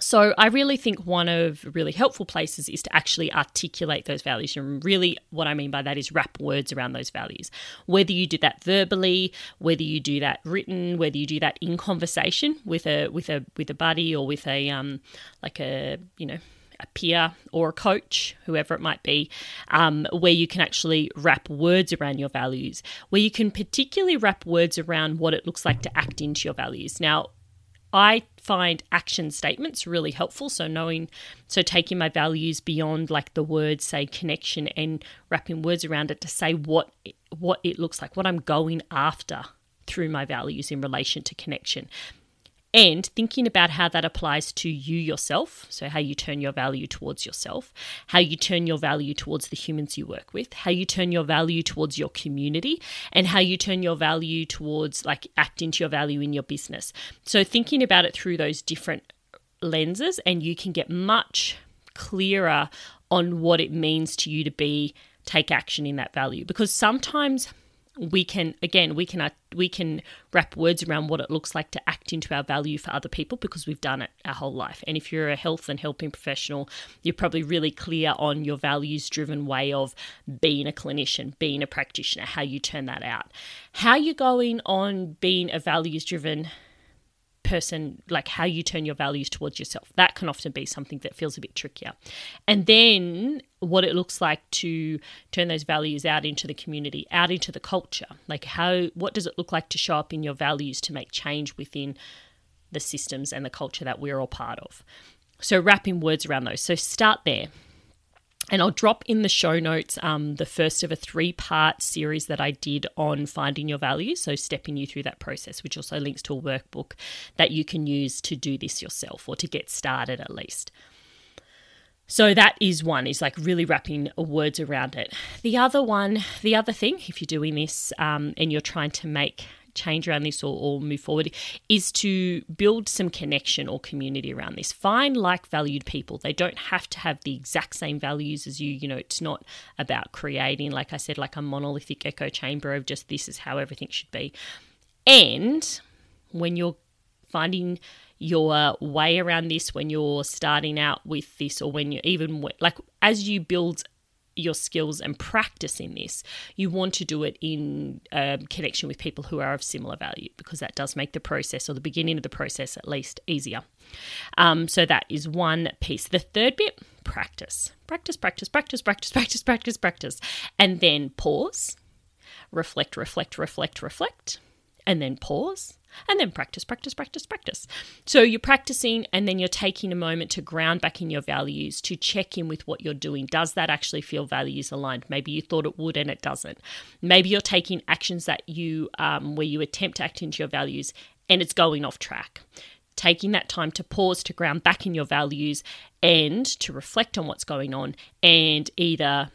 So, 0.01 0.33
I 0.37 0.47
really 0.47 0.77
think 0.77 1.05
one 1.05 1.29
of 1.29 1.63
really 1.75 1.91
helpful 1.91 2.25
places 2.25 2.67
is 2.67 2.81
to 2.83 2.95
actually 2.95 3.31
articulate 3.31 4.05
those 4.05 4.23
values. 4.23 4.57
And 4.57 4.83
really, 4.83 5.17
what 5.29 5.47
I 5.47 5.53
mean 5.53 5.71
by 5.71 5.83
that 5.83 5.97
is 5.97 6.11
wrap 6.11 6.39
words 6.39 6.73
around 6.73 6.93
those 6.93 7.11
values. 7.11 7.51
Whether 7.85 8.11
you 8.11 8.25
do 8.25 8.39
that 8.39 8.63
verbally, 8.63 9.31
whether 9.59 9.83
you 9.83 9.99
do 9.99 10.19
that 10.19 10.39
written, 10.43 10.97
whether 10.97 11.17
you 11.17 11.27
do 11.27 11.39
that 11.39 11.57
in 11.61 11.77
conversation 11.77 12.57
with 12.65 12.87
a 12.87 13.07
with 13.09 13.29
a 13.29 13.45
with 13.57 13.69
a 13.69 13.75
buddy 13.75 14.15
or 14.15 14.25
with 14.25 14.47
a 14.47 14.69
um 14.69 15.01
like 15.43 15.59
a 15.59 15.97
you 16.17 16.25
know 16.25 16.37
a 16.81 16.87
peer 16.93 17.33
or 17.51 17.69
a 17.69 17.73
coach, 17.73 18.35
whoever 18.45 18.73
it 18.73 18.81
might 18.81 19.03
be, 19.03 19.29
um, 19.69 20.07
where 20.11 20.31
you 20.31 20.47
can 20.47 20.61
actually 20.61 21.11
wrap 21.15 21.47
words 21.49 21.93
around 21.93 22.17
your 22.17 22.29
values, 22.29 22.81
where 23.09 23.21
you 23.21 23.31
can 23.31 23.51
particularly 23.51 24.17
wrap 24.17 24.45
words 24.45 24.77
around 24.77 25.19
what 25.19 25.33
it 25.33 25.45
looks 25.45 25.63
like 25.63 25.81
to 25.83 25.97
act 25.97 26.21
into 26.21 26.47
your 26.47 26.53
values. 26.53 26.99
Now, 26.99 27.27
I 27.93 28.23
find 28.37 28.83
action 28.91 29.31
statements 29.31 29.85
really 29.85 30.11
helpful. 30.11 30.49
So 30.49 30.67
knowing, 30.67 31.09
so 31.47 31.61
taking 31.61 31.97
my 31.97 32.09
values 32.09 32.59
beyond 32.59 33.09
like 33.09 33.33
the 33.33 33.43
words, 33.43 33.85
say 33.85 34.05
connection, 34.05 34.67
and 34.69 35.03
wrapping 35.29 35.61
words 35.61 35.85
around 35.85 36.11
it 36.11 36.21
to 36.21 36.27
say 36.27 36.53
what 36.53 36.91
what 37.37 37.59
it 37.63 37.79
looks 37.79 38.01
like, 38.01 38.17
what 38.17 38.27
I'm 38.27 38.39
going 38.39 38.81
after 38.91 39.43
through 39.87 40.09
my 40.09 40.25
values 40.25 40.71
in 40.71 40.81
relation 40.81 41.23
to 41.23 41.35
connection 41.35 41.89
and 42.73 43.05
thinking 43.07 43.45
about 43.45 43.71
how 43.71 43.89
that 43.89 44.05
applies 44.05 44.51
to 44.53 44.69
you 44.69 44.97
yourself. 44.97 45.65
So, 45.69 45.89
how 45.89 45.99
you 45.99 46.15
turn 46.15 46.41
your 46.41 46.51
value 46.51 46.87
towards 46.87 47.25
yourself, 47.25 47.73
how 48.07 48.19
you 48.19 48.37
turn 48.37 48.67
your 48.67 48.77
value 48.77 49.13
towards 49.13 49.49
the 49.49 49.55
humans 49.55 49.97
you 49.97 50.05
work 50.05 50.33
with, 50.33 50.53
how 50.53 50.71
you 50.71 50.85
turn 50.85 51.11
your 51.11 51.23
value 51.23 51.63
towards 51.63 51.97
your 51.97 52.09
community, 52.09 52.81
and 53.11 53.27
how 53.27 53.39
you 53.39 53.57
turn 53.57 53.83
your 53.83 53.95
value 53.95 54.45
towards 54.45 55.05
like 55.05 55.27
act 55.37 55.61
into 55.61 55.83
your 55.83 55.89
value 55.89 56.21
in 56.21 56.33
your 56.33 56.43
business. 56.43 56.93
So, 57.25 57.43
thinking 57.43 57.83
about 57.83 58.05
it 58.05 58.13
through 58.13 58.37
those 58.37 58.61
different 58.61 59.11
lenses, 59.61 60.19
and 60.25 60.41
you 60.41 60.55
can 60.55 60.71
get 60.71 60.89
much 60.89 61.57
clearer 61.93 62.69
on 63.09 63.41
what 63.41 63.59
it 63.59 63.71
means 63.71 64.15
to 64.15 64.29
you 64.31 64.43
to 64.45 64.51
be 64.51 64.95
take 65.25 65.51
action 65.51 65.85
in 65.85 65.97
that 65.97 66.13
value 66.13 66.43
because 66.43 66.73
sometimes 66.73 67.53
we 67.97 68.23
can 68.23 68.55
again 68.63 68.95
we 68.95 69.05
can 69.05 69.19
uh, 69.19 69.29
we 69.53 69.67
can 69.67 70.01
wrap 70.31 70.55
words 70.55 70.81
around 70.83 71.09
what 71.09 71.19
it 71.19 71.29
looks 71.29 71.53
like 71.53 71.71
to 71.71 71.89
act 71.89 72.13
into 72.13 72.33
our 72.33 72.43
value 72.43 72.77
for 72.77 72.93
other 72.93 73.09
people 73.09 73.37
because 73.37 73.67
we've 73.67 73.81
done 73.81 74.01
it 74.01 74.09
our 74.23 74.33
whole 74.33 74.53
life. 74.53 74.81
And 74.87 74.95
if 74.95 75.11
you're 75.11 75.29
a 75.29 75.35
health 75.35 75.67
and 75.67 75.79
helping 75.79 76.09
professional 76.09 76.69
you're 77.03 77.13
probably 77.13 77.43
really 77.43 77.71
clear 77.71 78.13
on 78.17 78.45
your 78.45 78.57
values 78.57 79.09
driven 79.09 79.45
way 79.45 79.73
of 79.73 79.93
being 80.39 80.67
a 80.67 80.71
clinician 80.71 81.37
being 81.37 81.61
a 81.61 81.67
practitioner 81.67 82.25
how 82.25 82.41
you 82.41 82.59
turn 82.59 82.85
that 82.85 83.03
out. 83.03 83.31
How 83.73 83.95
you're 83.95 84.13
going 84.13 84.61
on 84.65 85.17
being 85.19 85.51
a 85.51 85.59
values 85.59 86.05
driven 86.05 86.47
person, 87.51 88.01
like 88.09 88.29
how 88.29 88.45
you 88.45 88.63
turn 88.63 88.85
your 88.85 88.95
values 88.95 89.29
towards 89.29 89.59
yourself. 89.59 89.91
That 89.97 90.15
can 90.15 90.29
often 90.29 90.53
be 90.53 90.65
something 90.65 90.99
that 90.99 91.15
feels 91.15 91.37
a 91.37 91.41
bit 91.41 91.53
trickier. 91.53 91.91
And 92.47 92.65
then 92.65 93.41
what 93.59 93.83
it 93.83 93.93
looks 93.93 94.21
like 94.21 94.49
to 94.51 94.99
turn 95.33 95.49
those 95.49 95.63
values 95.63 96.05
out 96.05 96.25
into 96.25 96.47
the 96.47 96.53
community, 96.53 97.05
out 97.11 97.29
into 97.29 97.51
the 97.51 97.59
culture. 97.59 98.07
Like 98.29 98.45
how 98.45 98.85
what 98.93 99.13
does 99.13 99.27
it 99.27 99.37
look 99.37 99.51
like 99.51 99.67
to 99.69 99.77
show 99.77 99.97
up 99.97 100.13
in 100.13 100.23
your 100.23 100.33
values 100.33 100.79
to 100.81 100.93
make 100.93 101.11
change 101.11 101.57
within 101.57 101.97
the 102.71 102.79
systems 102.79 103.33
and 103.33 103.43
the 103.43 103.49
culture 103.49 103.83
that 103.83 103.99
we're 103.99 104.17
all 104.17 104.27
part 104.27 104.59
of. 104.59 104.81
So 105.41 105.59
wrapping 105.59 105.99
words 105.99 106.25
around 106.25 106.45
those. 106.45 106.61
So 106.61 106.75
start 106.75 107.19
there. 107.25 107.47
And 108.51 108.61
I'll 108.61 108.69
drop 108.69 109.03
in 109.07 109.21
the 109.21 109.29
show 109.29 109.59
notes 109.59 109.97
um, 110.03 110.35
the 110.35 110.45
first 110.45 110.83
of 110.83 110.91
a 110.91 110.95
three 110.95 111.31
part 111.31 111.81
series 111.81 112.27
that 112.27 112.41
I 112.41 112.51
did 112.51 112.85
on 112.97 113.25
finding 113.25 113.69
your 113.69 113.77
values. 113.77 114.21
So, 114.21 114.35
stepping 114.35 114.75
you 114.75 114.85
through 114.85 115.03
that 115.03 115.19
process, 115.19 115.63
which 115.63 115.77
also 115.77 115.97
links 115.99 116.21
to 116.23 116.37
a 116.37 116.41
workbook 116.41 116.91
that 117.37 117.51
you 117.51 117.63
can 117.63 117.87
use 117.87 118.19
to 118.21 118.35
do 118.35 118.57
this 118.57 118.81
yourself 118.81 119.27
or 119.29 119.37
to 119.37 119.47
get 119.47 119.69
started 119.69 120.19
at 120.19 120.29
least. 120.29 120.69
So 122.07 122.33
that 122.33 122.57
is 122.59 122.83
one, 122.83 123.07
is 123.07 123.21
like 123.21 123.37
really 123.37 123.63
wrapping 123.63 124.09
words 124.17 124.59
around 124.59 124.95
it. 124.97 125.13
The 125.43 125.55
other 125.55 125.81
one, 125.81 126.19
the 126.41 126.57
other 126.57 126.73
thing, 126.73 126.95
if 127.07 127.21
you're 127.21 127.25
doing 127.25 127.55
this 127.55 127.93
um, 127.97 128.33
and 128.35 128.51
you're 128.51 128.59
trying 128.59 128.91
to 128.91 129.07
make 129.07 129.45
change 129.73 130.07
around 130.07 130.23
this 130.23 130.43
or, 130.43 130.55
or 130.57 130.81
move 130.81 131.01
forward 131.01 131.33
is 131.69 131.91
to 131.93 132.41
build 132.43 132.87
some 132.89 133.09
connection 133.09 133.67
or 133.67 133.79
community 133.79 134.33
around 134.33 134.55
this. 134.55 134.71
Find 134.71 135.15
like 135.17 135.47
valued 135.47 135.85
people. 135.85 136.17
They 136.17 136.33
don't 136.33 136.57
have 136.57 136.89
to 136.91 136.99
have 136.99 137.19
the 137.23 137.35
exact 137.35 137.75
same 137.75 137.99
values 137.99 138.47
as 138.47 138.59
you. 138.59 138.71
You 138.71 138.87
know, 138.87 138.97
it's 138.97 139.21
not 139.21 139.43
about 139.77 140.11
creating, 140.11 140.71
like 140.71 140.93
I 140.93 140.97
said, 140.97 141.17
like 141.17 141.35
a 141.35 141.41
monolithic 141.41 142.05
echo 142.05 142.29
chamber 142.29 142.73
of 142.73 142.85
just 142.85 143.09
this 143.09 143.27
is 143.27 143.39
how 143.39 143.57
everything 143.57 143.89
should 143.89 144.11
be. 144.11 144.33
And 145.05 145.79
when 146.31 146.55
you're 146.55 146.75
finding 147.29 147.79
your 148.21 148.77
way 148.79 149.17
around 149.17 149.47
this 149.47 149.73
when 149.73 149.89
you're 149.89 150.23
starting 150.23 150.79
out 150.79 151.03
with 151.07 151.39
this 151.39 151.59
or 151.59 151.71
when 151.71 151.91
you're 151.91 152.01
even 152.03 152.45
like 152.59 152.77
as 153.01 153.27
you 153.27 153.39
build 153.39 153.83
your 154.35 154.53
skills 154.53 155.01
and 155.01 155.17
practice 155.17 155.79
in 155.79 155.95
this, 155.95 156.23
you 156.55 156.69
want 156.69 156.93
to 156.95 157.05
do 157.05 157.23
it 157.23 157.37
in 157.41 158.01
um, 158.11 158.39
connection 158.47 158.87
with 158.87 158.97
people 158.97 159.25
who 159.25 159.39
are 159.39 159.53
of 159.53 159.63
similar 159.63 159.95
value 159.95 160.29
because 160.37 160.59
that 160.59 160.75
does 160.75 160.95
make 160.95 161.13
the 161.13 161.19
process 161.19 161.69
or 161.69 161.73
the 161.73 161.81
beginning 161.81 162.17
of 162.17 162.23
the 162.23 162.29
process 162.29 162.77
at 162.77 162.87
least 162.87 163.19
easier. 163.27 163.61
Um, 164.37 164.67
so 164.67 164.85
that 164.85 165.05
is 165.09 165.27
one 165.27 165.69
piece. 165.79 166.07
The 166.07 166.19
third 166.19 166.55
bit, 166.55 166.79
practice. 167.03 167.71
Practice, 167.87 168.17
practice, 168.17 168.49
practice, 168.49 168.81
practice, 168.81 169.11
practice, 169.11 169.43
practice, 169.43 169.77
practice. 169.77 170.19
And 170.57 170.79
then 170.79 171.09
pause, 171.11 171.75
reflect, 172.51 172.95
reflect, 172.97 173.37
reflect, 173.37 173.81
reflect, 173.81 174.39
and 174.85 175.01
then 175.01 175.17
pause 175.17 175.77
and 176.07 176.19
then 176.19 176.31
practice, 176.31 176.63
practice, 176.63 176.93
practice, 176.93 177.25
practice. 177.25 177.67
So 178.05 178.21
you're 178.21 178.39
practicing 178.39 179.05
and 179.13 179.27
then 179.27 179.39
you're 179.39 179.47
taking 179.47 179.91
a 179.91 179.95
moment 179.95 180.31
to 180.31 180.41
ground 180.41 180.81
back 180.81 181.01
in 181.01 181.09
your 181.09 181.21
values 181.21 181.81
to 181.81 181.95
check 181.95 182.37
in 182.37 182.47
with 182.47 182.67
what 182.67 182.81
you're 182.81 182.93
doing. 182.93 183.25
Does 183.25 183.53
that 183.53 183.69
actually 183.69 184.01
feel 184.01 184.25
values 184.25 184.71
aligned? 184.71 185.05
Maybe 185.09 185.31
you 185.31 185.41
thought 185.41 185.65
it 185.65 185.77
would 185.77 185.97
and 185.97 186.09
it 186.09 186.21
doesn't. 186.21 186.59
Maybe 187.01 187.29
you're 187.29 187.41
taking 187.41 187.81
actions 187.87 188.25
that 188.25 188.43
you, 188.47 188.89
um, 188.99 189.35
where 189.35 189.47
you 189.47 189.61
attempt 189.61 189.97
to 189.97 190.03
act 190.03 190.21
into 190.21 190.39
your 190.39 190.49
values 190.49 190.93
and 191.29 191.41
it's 191.41 191.53
going 191.53 191.85
off 191.85 191.99
track. 191.99 192.41
Taking 192.95 193.31
that 193.31 193.49
time 193.49 193.71
to 193.71 193.83
pause, 193.83 194.21
to 194.23 194.33
ground 194.33 194.63
back 194.63 194.85
in 194.85 194.93
your 194.93 195.05
values 195.05 195.63
and 196.03 196.45
to 196.59 196.73
reflect 196.73 197.17
on 197.17 197.25
what's 197.25 197.45
going 197.45 197.73
on 197.73 197.95
and 198.21 198.69
either 198.77 199.31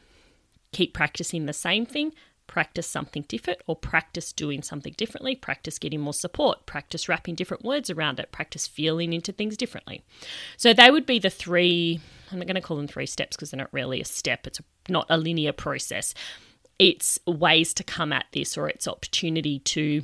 keep 0.72 0.92
practicing 0.92 1.46
the 1.46 1.52
same 1.52 1.86
thing 1.86 2.12
practice 2.46 2.86
something 2.86 3.24
different 3.28 3.60
or 3.66 3.76
practice 3.76 4.32
doing 4.32 4.62
something 4.62 4.94
differently, 4.96 5.34
practice 5.34 5.78
getting 5.78 6.00
more 6.00 6.14
support, 6.14 6.66
practice 6.66 7.08
wrapping 7.08 7.34
different 7.34 7.64
words 7.64 7.90
around 7.90 8.20
it, 8.20 8.32
practice 8.32 8.66
feeling 8.66 9.12
into 9.12 9.32
things 9.32 9.56
differently. 9.56 10.04
So 10.56 10.72
they 10.72 10.90
would 10.90 11.06
be 11.06 11.18
the 11.18 11.30
three, 11.30 12.00
I'm 12.30 12.38
not 12.38 12.46
going 12.46 12.56
to 12.56 12.60
call 12.60 12.76
them 12.76 12.88
three 12.88 13.06
steps 13.06 13.36
because 13.36 13.50
they're 13.50 13.58
not 13.58 13.72
really 13.72 14.00
a 14.00 14.04
step, 14.04 14.46
it's 14.46 14.60
not 14.88 15.06
a 15.08 15.18
linear 15.18 15.52
process. 15.52 16.14
It's 16.78 17.18
ways 17.26 17.72
to 17.74 17.84
come 17.84 18.12
at 18.12 18.26
this 18.32 18.56
or 18.56 18.68
it's 18.68 18.86
opportunity 18.86 19.60
to 19.60 20.02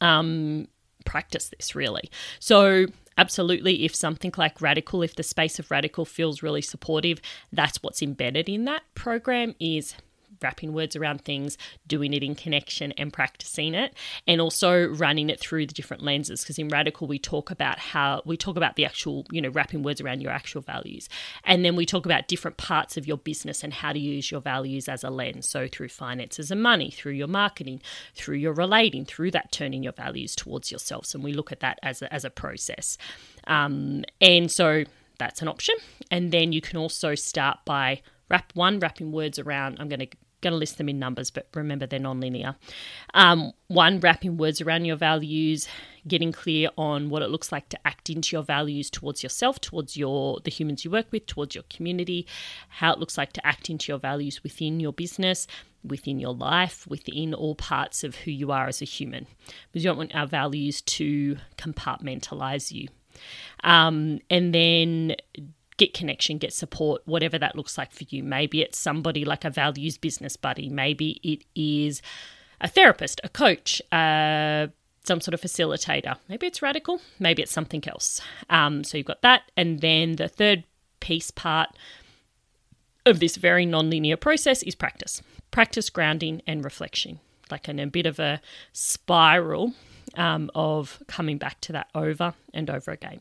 um, 0.00 0.68
practice 1.04 1.50
this 1.50 1.74
really. 1.74 2.10
So 2.40 2.86
absolutely 3.18 3.84
if 3.84 3.94
something 3.94 4.32
like 4.36 4.60
radical 4.60 5.02
if 5.02 5.14
the 5.14 5.22
space 5.22 5.58
of 5.58 5.70
radical 5.70 6.04
feels 6.04 6.42
really 6.42 6.60
supportive 6.60 7.20
that's 7.52 7.82
what's 7.82 8.02
embedded 8.02 8.48
in 8.48 8.64
that 8.64 8.82
program 8.94 9.54
is 9.58 9.94
wrapping 10.42 10.72
words 10.72 10.96
around 10.96 11.24
things, 11.24 11.56
doing 11.86 12.12
it 12.12 12.22
in 12.22 12.34
connection 12.34 12.92
and 12.92 13.12
practicing 13.12 13.74
it, 13.74 13.94
and 14.26 14.40
also 14.40 14.88
running 14.88 15.30
it 15.30 15.40
through 15.40 15.66
the 15.66 15.74
different 15.74 16.02
lenses. 16.02 16.42
Because 16.42 16.58
in 16.58 16.68
Radical, 16.68 17.06
we 17.06 17.18
talk 17.18 17.50
about 17.50 17.78
how 17.78 18.22
we 18.24 18.36
talk 18.36 18.56
about 18.56 18.76
the 18.76 18.84
actual, 18.84 19.26
you 19.30 19.40
know, 19.40 19.48
wrapping 19.48 19.82
words 19.82 20.00
around 20.00 20.20
your 20.20 20.32
actual 20.32 20.60
values. 20.60 21.08
And 21.44 21.64
then 21.64 21.76
we 21.76 21.86
talk 21.86 22.06
about 22.06 22.28
different 22.28 22.56
parts 22.56 22.96
of 22.96 23.06
your 23.06 23.18
business 23.18 23.62
and 23.62 23.72
how 23.72 23.92
to 23.92 23.98
use 23.98 24.30
your 24.30 24.40
values 24.40 24.88
as 24.88 25.04
a 25.04 25.10
lens. 25.10 25.48
So 25.48 25.68
through 25.68 25.88
finances 25.88 26.50
and 26.50 26.62
money, 26.62 26.90
through 26.90 27.12
your 27.12 27.28
marketing, 27.28 27.80
through 28.14 28.36
your 28.36 28.52
relating, 28.52 29.04
through 29.04 29.30
that 29.32 29.52
turning 29.52 29.82
your 29.82 29.92
values 29.92 30.34
towards 30.34 30.70
yourselves. 30.70 31.14
And 31.14 31.22
we 31.22 31.32
look 31.32 31.52
at 31.52 31.60
that 31.60 31.78
as 31.82 32.02
a, 32.02 32.12
as 32.12 32.24
a 32.24 32.30
process. 32.30 32.98
Um, 33.46 34.04
and 34.20 34.50
so 34.50 34.84
that's 35.18 35.40
an 35.40 35.48
option. 35.48 35.76
And 36.10 36.32
then 36.32 36.52
you 36.52 36.60
can 36.60 36.76
also 36.76 37.14
start 37.14 37.58
by 37.64 38.02
wrap 38.28 38.52
one 38.54 38.78
wrapping 38.80 39.12
words 39.12 39.38
around 39.38 39.76
i'm 39.78 39.88
going 39.88 40.00
to 40.00 40.08
going 40.46 40.58
to 40.58 40.58
list 40.58 40.78
them 40.78 40.88
in 40.88 40.98
numbers, 40.98 41.30
but 41.30 41.48
remember 41.54 41.86
they're 41.86 41.98
non-linear. 41.98 42.56
Um, 43.14 43.52
one, 43.68 44.00
wrapping 44.00 44.36
words 44.36 44.60
around 44.60 44.84
your 44.84 44.96
values, 44.96 45.68
getting 46.06 46.32
clear 46.32 46.70
on 46.78 47.10
what 47.10 47.22
it 47.22 47.30
looks 47.30 47.50
like 47.50 47.68
to 47.70 47.86
act 47.86 48.08
into 48.10 48.36
your 48.36 48.44
values 48.44 48.90
towards 48.90 49.22
yourself, 49.22 49.60
towards 49.60 49.96
your 49.96 50.40
the 50.44 50.50
humans 50.50 50.84
you 50.84 50.90
work 50.90 51.06
with, 51.10 51.26
towards 51.26 51.54
your 51.54 51.64
community, 51.68 52.26
how 52.68 52.92
it 52.92 52.98
looks 52.98 53.18
like 53.18 53.32
to 53.32 53.46
act 53.46 53.68
into 53.68 53.90
your 53.90 53.98
values 53.98 54.42
within 54.42 54.78
your 54.78 54.92
business, 54.92 55.46
within 55.84 56.18
your 56.20 56.34
life, 56.34 56.86
within 56.86 57.34
all 57.34 57.54
parts 57.54 58.04
of 58.04 58.14
who 58.14 58.30
you 58.30 58.52
are 58.52 58.66
as 58.68 58.80
a 58.80 58.84
human. 58.84 59.26
Because 59.72 59.84
you 59.84 59.90
don't 59.90 59.98
want 59.98 60.14
our 60.14 60.26
values 60.26 60.80
to 60.82 61.36
compartmentalize 61.58 62.70
you. 62.70 62.88
Um, 63.64 64.20
and 64.30 64.54
then 64.54 65.16
get 65.76 65.94
connection, 65.94 66.38
get 66.38 66.52
support, 66.52 67.02
whatever 67.04 67.38
that 67.38 67.56
looks 67.56 67.76
like 67.76 67.92
for 67.92 68.04
you. 68.08 68.22
Maybe 68.22 68.62
it's 68.62 68.78
somebody 68.78 69.24
like 69.24 69.44
a 69.44 69.50
values 69.50 69.98
business 69.98 70.36
buddy. 70.36 70.68
Maybe 70.68 71.20
it 71.22 71.44
is 71.54 72.02
a 72.60 72.68
therapist, 72.68 73.20
a 73.22 73.28
coach, 73.28 73.82
uh, 73.92 74.68
some 75.04 75.20
sort 75.20 75.34
of 75.34 75.40
facilitator. 75.40 76.16
Maybe 76.28 76.46
it's 76.46 76.62
radical. 76.62 77.00
Maybe 77.18 77.42
it's 77.42 77.52
something 77.52 77.86
else. 77.86 78.20
Um, 78.50 78.84
so 78.84 78.96
you've 78.96 79.06
got 79.06 79.22
that. 79.22 79.42
And 79.56 79.80
then 79.80 80.16
the 80.16 80.28
third 80.28 80.64
piece 81.00 81.30
part 81.30 81.70
of 83.04 83.20
this 83.20 83.36
very 83.36 83.66
non-linear 83.66 84.16
process 84.16 84.62
is 84.62 84.74
practice. 84.74 85.22
Practice 85.50 85.90
grounding 85.90 86.42
and 86.46 86.64
reflection, 86.64 87.20
like 87.50 87.68
in 87.68 87.78
a 87.78 87.86
bit 87.86 88.06
of 88.06 88.18
a 88.18 88.40
spiral 88.72 89.74
um, 90.16 90.50
of 90.54 91.02
coming 91.06 91.38
back 91.38 91.60
to 91.62 91.72
that 91.72 91.88
over 91.94 92.34
and 92.52 92.68
over 92.68 92.90
again. 92.90 93.20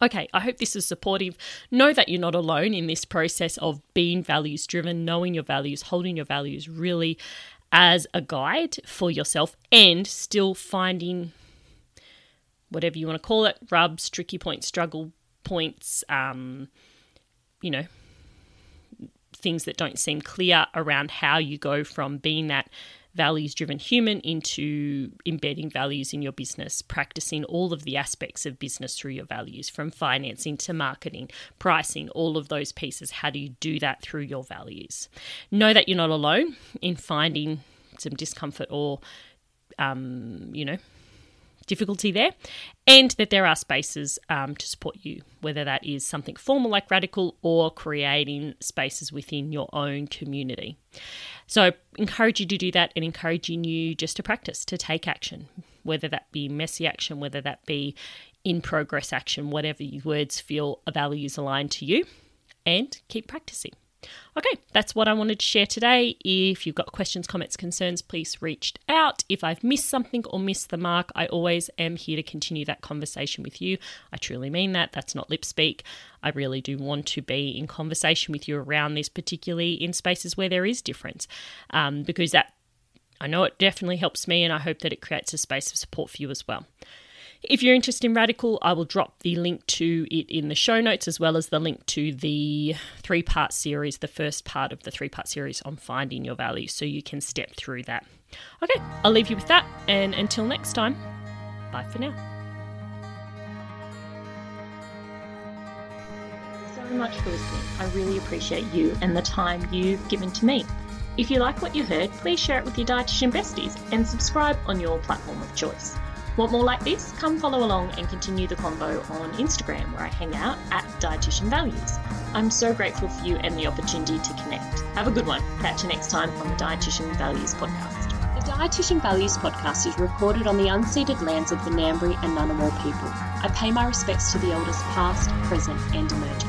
Okay, 0.00 0.28
I 0.32 0.40
hope 0.40 0.58
this 0.58 0.76
is 0.76 0.86
supportive. 0.86 1.36
Know 1.70 1.92
that 1.92 2.08
you're 2.08 2.20
not 2.20 2.34
alone 2.34 2.72
in 2.72 2.86
this 2.86 3.04
process 3.04 3.56
of 3.58 3.82
being 3.94 4.22
values 4.22 4.66
driven, 4.66 5.04
knowing 5.04 5.34
your 5.34 5.42
values, 5.42 5.82
holding 5.82 6.16
your 6.16 6.24
values 6.24 6.68
really 6.68 7.18
as 7.72 8.06
a 8.14 8.20
guide 8.20 8.76
for 8.86 9.10
yourself, 9.10 9.56
and 9.72 10.06
still 10.06 10.54
finding 10.54 11.32
whatever 12.70 12.98
you 12.98 13.06
want 13.06 13.20
to 13.20 13.26
call 13.26 13.44
it, 13.44 13.58
rubs, 13.70 14.08
tricky 14.08 14.38
points, 14.38 14.66
struggle 14.66 15.12
points, 15.42 16.04
um, 16.08 16.68
you 17.60 17.70
know, 17.70 17.84
things 19.34 19.64
that 19.64 19.76
don't 19.76 19.98
seem 19.98 20.20
clear 20.20 20.66
around 20.74 21.10
how 21.10 21.38
you 21.38 21.58
go 21.58 21.82
from 21.84 22.18
being 22.18 22.48
that 22.48 22.68
values 23.14 23.54
driven 23.54 23.78
human 23.78 24.20
into 24.20 25.10
embedding 25.26 25.70
values 25.70 26.12
in 26.12 26.22
your 26.22 26.32
business, 26.32 26.82
practicing 26.82 27.44
all 27.44 27.72
of 27.72 27.82
the 27.82 27.96
aspects 27.96 28.46
of 28.46 28.58
business 28.58 28.98
through 28.98 29.12
your 29.12 29.24
values, 29.24 29.68
from 29.68 29.90
financing 29.90 30.56
to 30.58 30.72
marketing, 30.72 31.28
pricing, 31.58 32.08
all 32.10 32.36
of 32.36 32.48
those 32.48 32.72
pieces. 32.72 33.10
How 33.10 33.30
do 33.30 33.38
you 33.38 33.50
do 33.60 33.78
that 33.80 34.02
through 34.02 34.22
your 34.22 34.44
values? 34.44 35.08
Know 35.50 35.72
that 35.72 35.88
you're 35.88 35.96
not 35.96 36.10
alone 36.10 36.56
in 36.80 36.96
finding 36.96 37.60
some 37.98 38.14
discomfort 38.14 38.68
or, 38.70 39.00
um, 39.78 40.50
you 40.52 40.64
know, 40.64 40.78
difficulty 41.68 42.10
there, 42.10 42.32
and 42.86 43.12
that 43.12 43.30
there 43.30 43.46
are 43.46 43.54
spaces 43.54 44.18
um, 44.28 44.56
to 44.56 44.66
support 44.66 44.96
you, 45.02 45.22
whether 45.40 45.64
that 45.64 45.86
is 45.86 46.04
something 46.04 46.34
formal 46.34 46.70
like 46.70 46.90
Radical 46.90 47.36
or 47.42 47.70
creating 47.70 48.54
spaces 48.58 49.12
within 49.12 49.52
your 49.52 49.68
own 49.72 50.08
community. 50.08 50.76
So, 51.46 51.62
I 51.62 51.72
encourage 51.96 52.40
you 52.40 52.46
to 52.46 52.58
do 52.58 52.72
that 52.72 52.92
and 52.96 53.04
encouraging 53.04 53.62
you 53.62 53.94
just 53.94 54.16
to 54.16 54.22
practice, 54.22 54.64
to 54.64 54.76
take 54.76 55.06
action, 55.06 55.48
whether 55.84 56.08
that 56.08 56.32
be 56.32 56.48
messy 56.48 56.86
action, 56.86 57.20
whether 57.20 57.40
that 57.40 57.64
be 57.66 57.94
in 58.42 58.60
progress 58.60 59.12
action, 59.12 59.50
whatever 59.50 59.82
your 59.82 60.02
words 60.04 60.40
feel 60.40 60.80
values 60.92 61.36
aligned 61.36 61.70
to 61.72 61.84
you, 61.84 62.04
and 62.66 63.00
keep 63.08 63.28
practicing. 63.28 63.72
Okay, 64.36 64.60
that's 64.72 64.94
what 64.94 65.08
I 65.08 65.12
wanted 65.12 65.40
to 65.40 65.46
share 65.46 65.66
today. 65.66 66.16
If 66.24 66.66
you've 66.66 66.76
got 66.76 66.92
questions, 66.92 67.26
comments, 67.26 67.56
concerns, 67.56 68.02
please 68.02 68.40
reach 68.40 68.74
out. 68.88 69.24
If 69.28 69.42
I've 69.42 69.64
missed 69.64 69.88
something 69.88 70.24
or 70.26 70.38
missed 70.38 70.70
the 70.70 70.76
mark, 70.76 71.10
I 71.16 71.26
always 71.26 71.68
am 71.78 71.96
here 71.96 72.16
to 72.16 72.22
continue 72.22 72.64
that 72.66 72.80
conversation 72.80 73.42
with 73.42 73.60
you. 73.60 73.78
I 74.12 74.16
truly 74.16 74.50
mean 74.50 74.72
that. 74.72 74.92
That's 74.92 75.14
not 75.14 75.30
lip 75.30 75.44
speak. 75.44 75.82
I 76.22 76.30
really 76.30 76.60
do 76.60 76.78
want 76.78 77.06
to 77.06 77.22
be 77.22 77.50
in 77.58 77.66
conversation 77.66 78.32
with 78.32 78.46
you 78.46 78.56
around 78.58 78.94
this, 78.94 79.08
particularly 79.08 79.72
in 79.72 79.92
spaces 79.92 80.36
where 80.36 80.48
there 80.48 80.66
is 80.66 80.80
difference, 80.82 81.26
um, 81.70 82.04
because 82.04 82.30
that 82.30 82.54
I 83.20 83.26
know 83.26 83.42
it 83.44 83.58
definitely 83.58 83.96
helps 83.96 84.28
me, 84.28 84.44
and 84.44 84.52
I 84.52 84.58
hope 84.58 84.78
that 84.80 84.92
it 84.92 85.00
creates 85.00 85.34
a 85.34 85.38
space 85.38 85.72
of 85.72 85.78
support 85.78 86.10
for 86.10 86.18
you 86.18 86.30
as 86.30 86.46
well. 86.46 86.66
If 87.42 87.62
you're 87.62 87.74
interested 87.74 88.04
in 88.04 88.14
Radical, 88.14 88.58
I 88.62 88.72
will 88.72 88.84
drop 88.84 89.20
the 89.20 89.36
link 89.36 89.64
to 89.66 90.06
it 90.10 90.28
in 90.28 90.48
the 90.48 90.56
show 90.56 90.80
notes 90.80 91.06
as 91.06 91.20
well 91.20 91.36
as 91.36 91.48
the 91.48 91.60
link 91.60 91.86
to 91.86 92.12
the 92.12 92.74
three 93.02 93.22
part 93.22 93.52
series, 93.52 93.98
the 93.98 94.08
first 94.08 94.44
part 94.44 94.72
of 94.72 94.82
the 94.82 94.90
three 94.90 95.08
part 95.08 95.28
series 95.28 95.62
on 95.62 95.76
finding 95.76 96.24
your 96.24 96.34
values, 96.34 96.74
so 96.74 96.84
you 96.84 97.00
can 97.02 97.20
step 97.20 97.54
through 97.54 97.84
that. 97.84 98.04
Okay, 98.62 98.80
I'll 99.04 99.12
leave 99.12 99.30
you 99.30 99.36
with 99.36 99.46
that, 99.46 99.64
and 99.86 100.14
until 100.14 100.46
next 100.46 100.72
time, 100.72 100.96
bye 101.70 101.84
for 101.84 102.00
now. 102.00 102.12
So 106.74 106.94
much 106.94 107.16
for 107.18 107.30
listening. 107.30 107.62
I 107.78 107.84
really 107.94 108.18
appreciate 108.18 108.64
you 108.74 108.96
and 109.00 109.16
the 109.16 109.22
time 109.22 109.66
you've 109.72 110.06
given 110.08 110.32
to 110.32 110.44
me. 110.44 110.64
If 111.16 111.30
you 111.30 111.38
like 111.38 111.62
what 111.62 111.76
you 111.76 111.84
heard, 111.84 112.10
please 112.12 112.40
share 112.40 112.58
it 112.58 112.64
with 112.64 112.76
your 112.76 112.86
dietitian 112.86 113.30
besties 113.30 113.78
and 113.92 114.06
subscribe 114.06 114.58
on 114.66 114.80
your 114.80 114.98
platform 114.98 115.40
of 115.40 115.54
choice. 115.54 115.96
Want 116.38 116.52
more 116.52 116.62
like 116.62 116.84
this? 116.84 117.10
Come 117.18 117.36
follow 117.36 117.64
along 117.64 117.90
and 117.98 118.08
continue 118.08 118.46
the 118.46 118.54
convo 118.54 118.98
on 119.10 119.32
Instagram 119.32 119.92
where 119.92 120.02
I 120.02 120.06
hang 120.06 120.36
out 120.36 120.56
at 120.70 120.84
Dietitian 121.00 121.50
Values. 121.50 121.98
I'm 122.32 122.48
so 122.48 122.72
grateful 122.72 123.08
for 123.08 123.26
you 123.26 123.38
and 123.38 123.58
the 123.58 123.66
opportunity 123.66 124.20
to 124.20 124.42
connect. 124.44 124.78
Have 124.94 125.08
a 125.08 125.10
good 125.10 125.26
one. 125.26 125.42
Catch 125.58 125.82
you 125.82 125.88
next 125.88 126.12
time 126.12 126.30
on 126.36 126.46
the 126.46 126.54
Dietitian 126.54 127.12
Values 127.16 127.54
Podcast. 127.54 128.10
The 128.36 128.52
Dietitian 128.52 129.02
Values 129.02 129.36
Podcast 129.36 129.88
is 129.88 129.98
recorded 129.98 130.46
on 130.46 130.58
the 130.58 130.68
unceded 130.68 131.20
lands 131.22 131.50
of 131.50 131.64
the 131.64 131.72
Ngambri 131.72 132.16
and 132.22 132.38
Ngunnawal 132.38 132.70
people. 132.84 133.08
I 133.42 133.50
pay 133.56 133.72
my 133.72 133.88
respects 133.88 134.30
to 134.30 134.38
the 134.38 134.52
elders 134.52 134.80
past, 134.94 135.30
present 135.48 135.80
and 135.92 136.12
emerging. 136.12 136.47